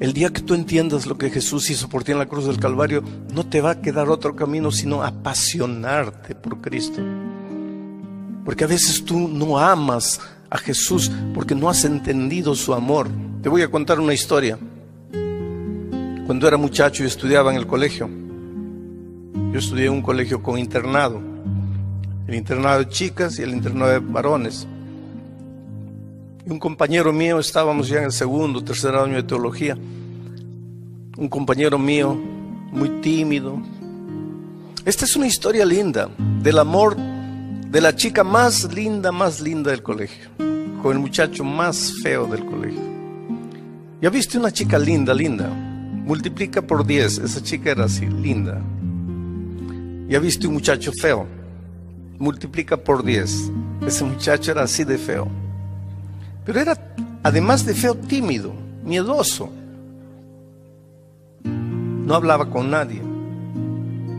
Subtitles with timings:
[0.00, 2.58] El día que tú entiendas lo que Jesús hizo por ti en la cruz del
[2.58, 7.02] Calvario, no te va a quedar otro camino sino apasionarte por Cristo.
[8.46, 13.08] Porque a veces tú no amas a Jesús porque no has entendido su amor.
[13.42, 14.58] Te voy a contar una historia.
[16.26, 18.08] Cuando era muchacho y estudiaba en el colegio,
[19.52, 21.20] yo estudié en un colegio con internado,
[22.26, 24.66] el internado de chicas y el internado de varones.
[26.46, 29.76] Y un compañero mío, estábamos ya en el segundo, tercer año de teología,
[31.20, 32.18] un compañero mío,
[32.72, 33.60] muy tímido.
[34.86, 36.08] Esta es una historia linda
[36.42, 40.30] del amor de la chica más linda, más linda del colegio,
[40.82, 42.80] con el muchacho más feo del colegio.
[44.00, 45.46] ¿Ya viste una chica linda, linda?
[45.46, 48.58] Multiplica por 10, esa chica era así, linda.
[50.08, 51.26] ¿Ya viste un muchacho feo?
[52.18, 53.52] Multiplica por 10,
[53.86, 55.28] ese muchacho era así de feo.
[56.46, 59.59] Pero era, además de feo, tímido, miedoso.
[62.10, 63.00] No hablaba con nadie,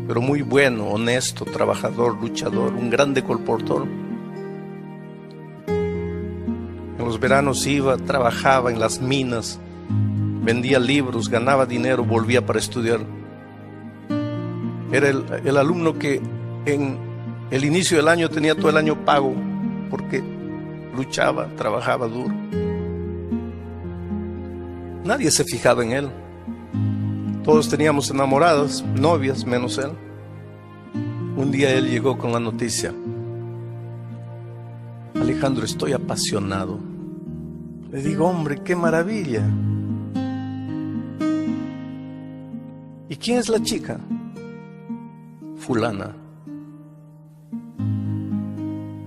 [0.07, 3.85] pero muy bueno, honesto, trabajador, luchador, un grande colportor.
[5.67, 9.59] En los veranos iba, trabajaba en las minas,
[10.41, 13.01] vendía libros, ganaba dinero, volvía para estudiar.
[14.93, 16.21] Era el, el alumno que
[16.65, 16.97] en
[17.51, 19.35] el inicio del año tenía todo el año pago
[19.89, 20.23] porque
[20.95, 22.33] luchaba, trabajaba duro.
[25.03, 26.09] Nadie se fijaba en él.
[27.43, 29.91] Todos teníamos enamoradas, novias, menos él.
[31.35, 32.93] Un día él llegó con la noticia.
[35.15, 36.79] Alejandro, estoy apasionado.
[37.91, 39.43] Le digo, hombre, qué maravilla.
[43.09, 43.99] ¿Y quién es la chica?
[45.57, 46.15] Fulana.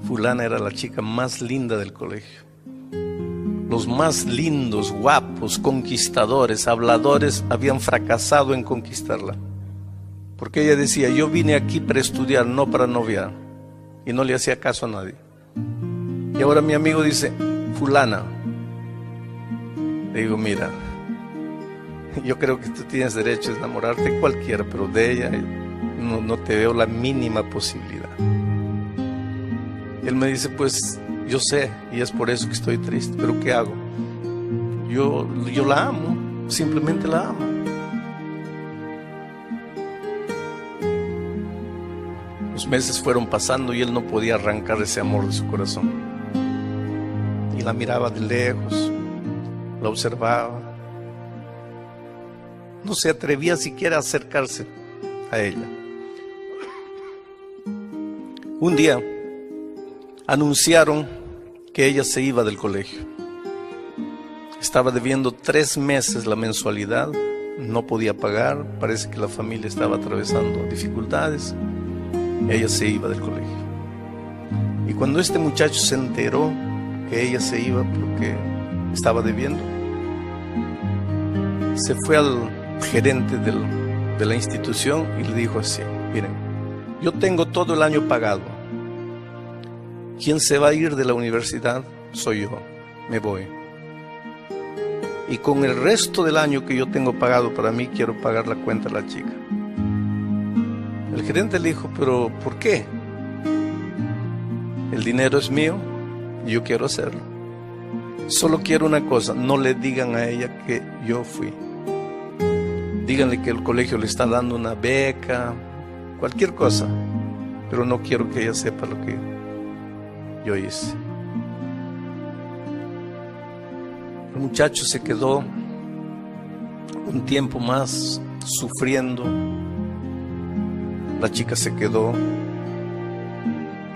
[0.03, 2.43] Fulana era la chica más linda del colegio.
[3.75, 9.35] Los más lindos, guapos, conquistadores, habladores habían fracasado en conquistarla.
[10.37, 13.33] Porque ella decía, yo vine aquí para estudiar, no para noviar.
[14.07, 15.17] Y no le hacía caso a nadie.
[16.39, 17.33] Y ahora mi amigo dice,
[17.77, 18.23] fulana.
[20.13, 20.71] Le digo, mira,
[22.25, 25.31] yo creo que tú tienes derecho a enamorarte de cualquiera, pero de ella
[25.99, 28.09] no, no te veo la mínima posibilidad.
[30.07, 33.53] Él me dice, pues yo sé, y es por eso que estoy triste, pero ¿qué
[33.53, 33.73] hago?
[34.89, 36.17] Yo, yo la amo,
[36.49, 37.55] simplemente la amo.
[42.53, 45.91] Los meses fueron pasando y él no podía arrancar ese amor de su corazón.
[47.59, 48.93] Y la miraba de lejos,
[49.83, 50.61] la observaba.
[52.85, 54.67] No se atrevía siquiera a acercarse
[55.31, 55.67] a ella.
[58.61, 59.01] Un día,
[60.27, 61.07] anunciaron
[61.75, 63.01] que ella se iba del colegio.
[64.61, 67.11] Estaba debiendo tres meses la mensualidad,
[67.59, 71.55] no podía pagar, parece que la familia estaba atravesando dificultades.
[72.49, 73.65] Ella se iba del colegio.
[74.89, 76.51] Y cuando este muchacho se enteró
[77.11, 78.35] que ella se iba porque
[78.95, 79.63] estaba debiendo,
[81.75, 82.51] se fue al
[82.91, 86.33] gerente de la institución y le dijo así, miren,
[87.03, 88.43] yo tengo todo el año pagado,
[90.23, 92.59] quien se va a ir de la universidad soy yo,
[93.11, 93.47] me voy.
[95.29, 98.57] Y con el resto del año que yo tengo pagado para mí, quiero pagar la
[98.57, 99.33] cuenta a la chica.
[101.15, 102.85] El gerente le dijo, pero ¿por qué?
[104.93, 105.77] El dinero es mío
[106.47, 107.21] y yo quiero hacerlo.
[108.29, 111.53] Solo quiero una cosa, no le digan a ella que yo fui.
[113.07, 115.53] Díganle que el colegio le está dando una beca,
[116.21, 116.87] cualquier cosa,
[117.71, 119.34] pero no quiero que ella sepa lo que
[120.45, 120.95] yo hice.
[124.35, 125.45] El muchacho se quedó
[127.07, 129.25] un tiempo más sufriendo.
[131.21, 132.13] La chica se quedó.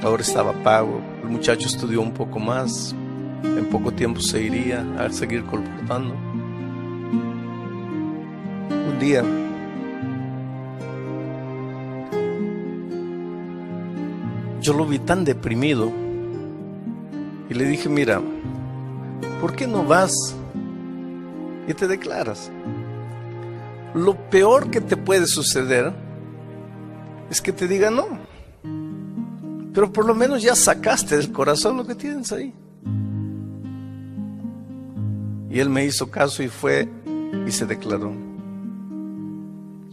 [0.02, 1.00] Ahora estaba pago.
[1.22, 2.94] El muchacho estudió un poco más.
[3.42, 6.14] En poco tiempo se iría a seguir colportando.
[8.70, 9.22] Un día
[14.60, 16.07] yo lo vi tan deprimido
[17.58, 18.22] le dije, mira,
[19.40, 20.12] ¿por qué no vas
[21.66, 22.52] y te declaras?
[23.94, 25.92] Lo peor que te puede suceder
[27.30, 28.06] es que te diga no.
[29.74, 32.54] Pero por lo menos ya sacaste del corazón lo que tienes ahí.
[35.50, 36.88] Y él me hizo caso y fue
[37.46, 38.12] y se declaró.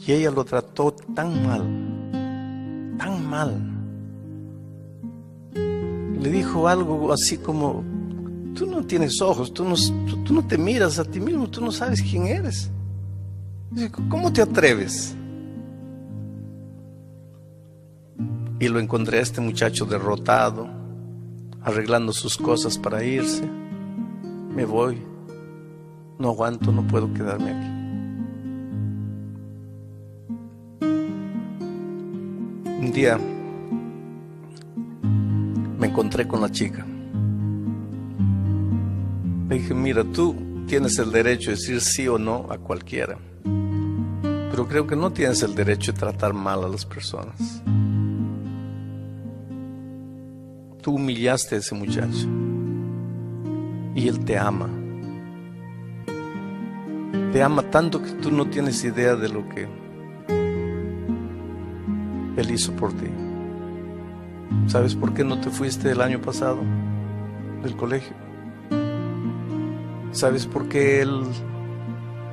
[0.05, 3.74] Y ella lo trató tan mal, tan mal.
[6.25, 7.83] Le dijo algo así como,
[8.55, 9.75] tú no tienes ojos, tú no,
[10.23, 12.71] tú, no te miras a ti mismo, tú no sabes quién eres.
[14.09, 15.15] ¿Cómo te atreves?
[18.59, 20.67] Y lo encontré a este muchacho derrotado,
[21.61, 23.47] arreglando sus cosas para irse.
[24.49, 24.97] Me voy,
[26.17, 27.69] no aguanto, no puedo quedarme aquí.
[32.79, 33.19] Un día
[35.95, 36.85] encontré con la chica.
[39.47, 40.35] Le dije, mira, tú
[40.67, 43.17] tienes el derecho de decir sí o no a cualquiera,
[44.51, 47.63] pero creo que no tienes el derecho de tratar mal a las personas.
[50.81, 52.27] Tú humillaste a ese muchacho
[53.95, 54.67] y él te ama.
[57.31, 59.65] Te ama tanto que tú no tienes idea de lo que
[62.35, 63.24] él hizo por ti.
[64.67, 66.59] ¿Sabes por qué no te fuiste el año pasado
[67.63, 68.15] del colegio?
[70.11, 71.23] ¿Sabes por qué él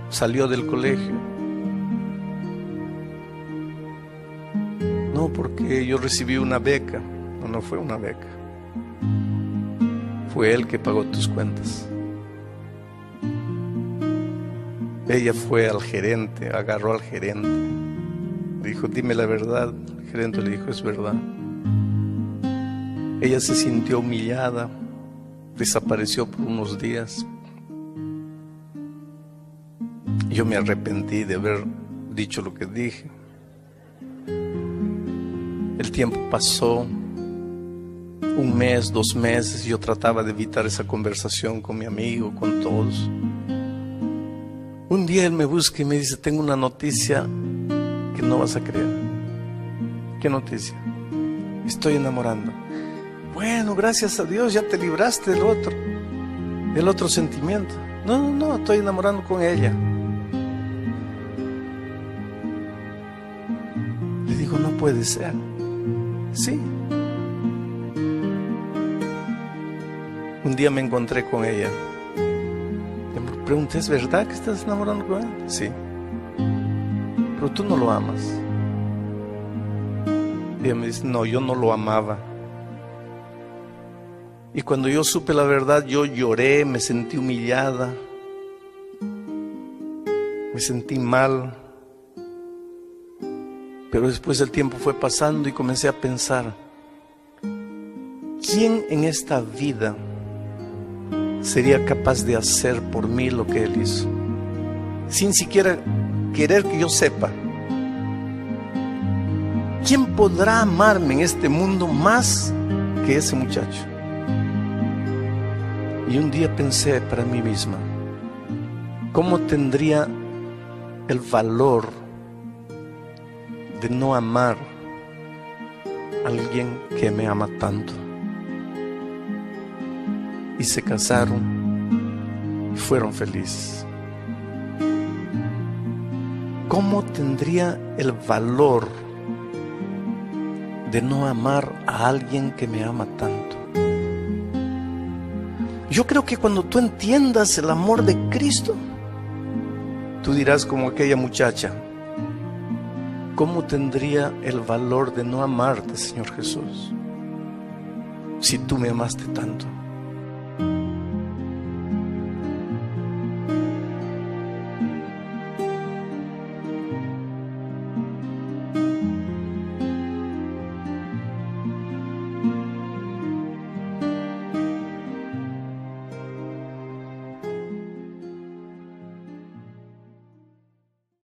[0.09, 1.13] salió del colegio?
[5.15, 7.01] No, porque yo recibí una beca.
[7.41, 8.29] No, no fue una beca.
[10.33, 11.89] Fue él que pagó tus cuentas.
[15.09, 17.49] Ella fue al gerente, agarró al gerente.
[18.63, 19.75] Dijo, dime la verdad.
[19.99, 21.15] El gerente le dijo, es verdad.
[23.23, 24.69] Ella se sintió humillada,
[25.57, 27.25] desapareció por unos días.
[30.29, 31.65] Yo me arrepentí de haber
[32.13, 33.09] dicho lo que dije.
[34.27, 41.85] El tiempo pasó, un mes, dos meses, yo trataba de evitar esa conversación con mi
[41.85, 43.09] amigo, con todos.
[44.89, 47.25] Un día él me busca y me dice, tengo una noticia
[48.17, 48.99] que no vas a creer.
[50.21, 50.77] ¿Qué noticia?
[51.65, 52.62] Estoy enamorando.
[53.33, 55.73] Bueno, gracias a Dios ya te libraste del otro,
[56.75, 57.75] del otro sentimiento.
[58.05, 59.73] No, no, no, estoy enamorando con ella.
[64.27, 65.33] Le digo, no puede ser.
[66.33, 66.61] Sí,
[70.45, 71.69] Un día me encontré con ella.
[72.17, 75.29] Le pregunté, ¿es verdad que estás enamorando con él?
[75.47, 75.71] Sí.
[77.37, 78.21] Pero tú no lo amas.
[80.63, 82.19] Ella me dice, no, yo no lo amaba.
[84.55, 87.95] Y cuando yo supe la verdad, yo lloré, me sentí humillada,
[90.55, 91.57] me sentí mal.
[93.91, 96.55] Pero después el tiempo fue pasando y comencé a pensar,
[97.41, 99.97] ¿quién en esta vida
[101.43, 104.09] sería capaz de hacer por mí lo que Él hizo,
[105.09, 105.79] sin siquiera
[106.33, 107.31] querer que yo sepa.
[109.87, 112.55] ¿Quién podrá amarme en este mundo más
[113.05, 113.92] que ese muchacho?
[116.13, 117.79] Y un día pensé para mí misma,
[119.13, 120.07] ¿cómo tendría
[121.09, 121.89] el valor
[123.81, 124.59] de no amar
[126.23, 127.95] a alguien que me ama tanto?
[130.59, 133.85] y se casaron y fueron felices.
[136.69, 138.87] ¿Cómo tendría el valor
[140.93, 143.42] de no amar a alguien que me ama tanto?
[145.93, 148.75] Yo creo que cuando tú entiendas el amor de Cristo,
[150.23, 151.71] tú dirás como aquella muchacha,
[153.35, 156.95] ¿cómo tendría el valor de no amarte, Señor Jesús,
[158.41, 159.67] si tú me amaste tanto?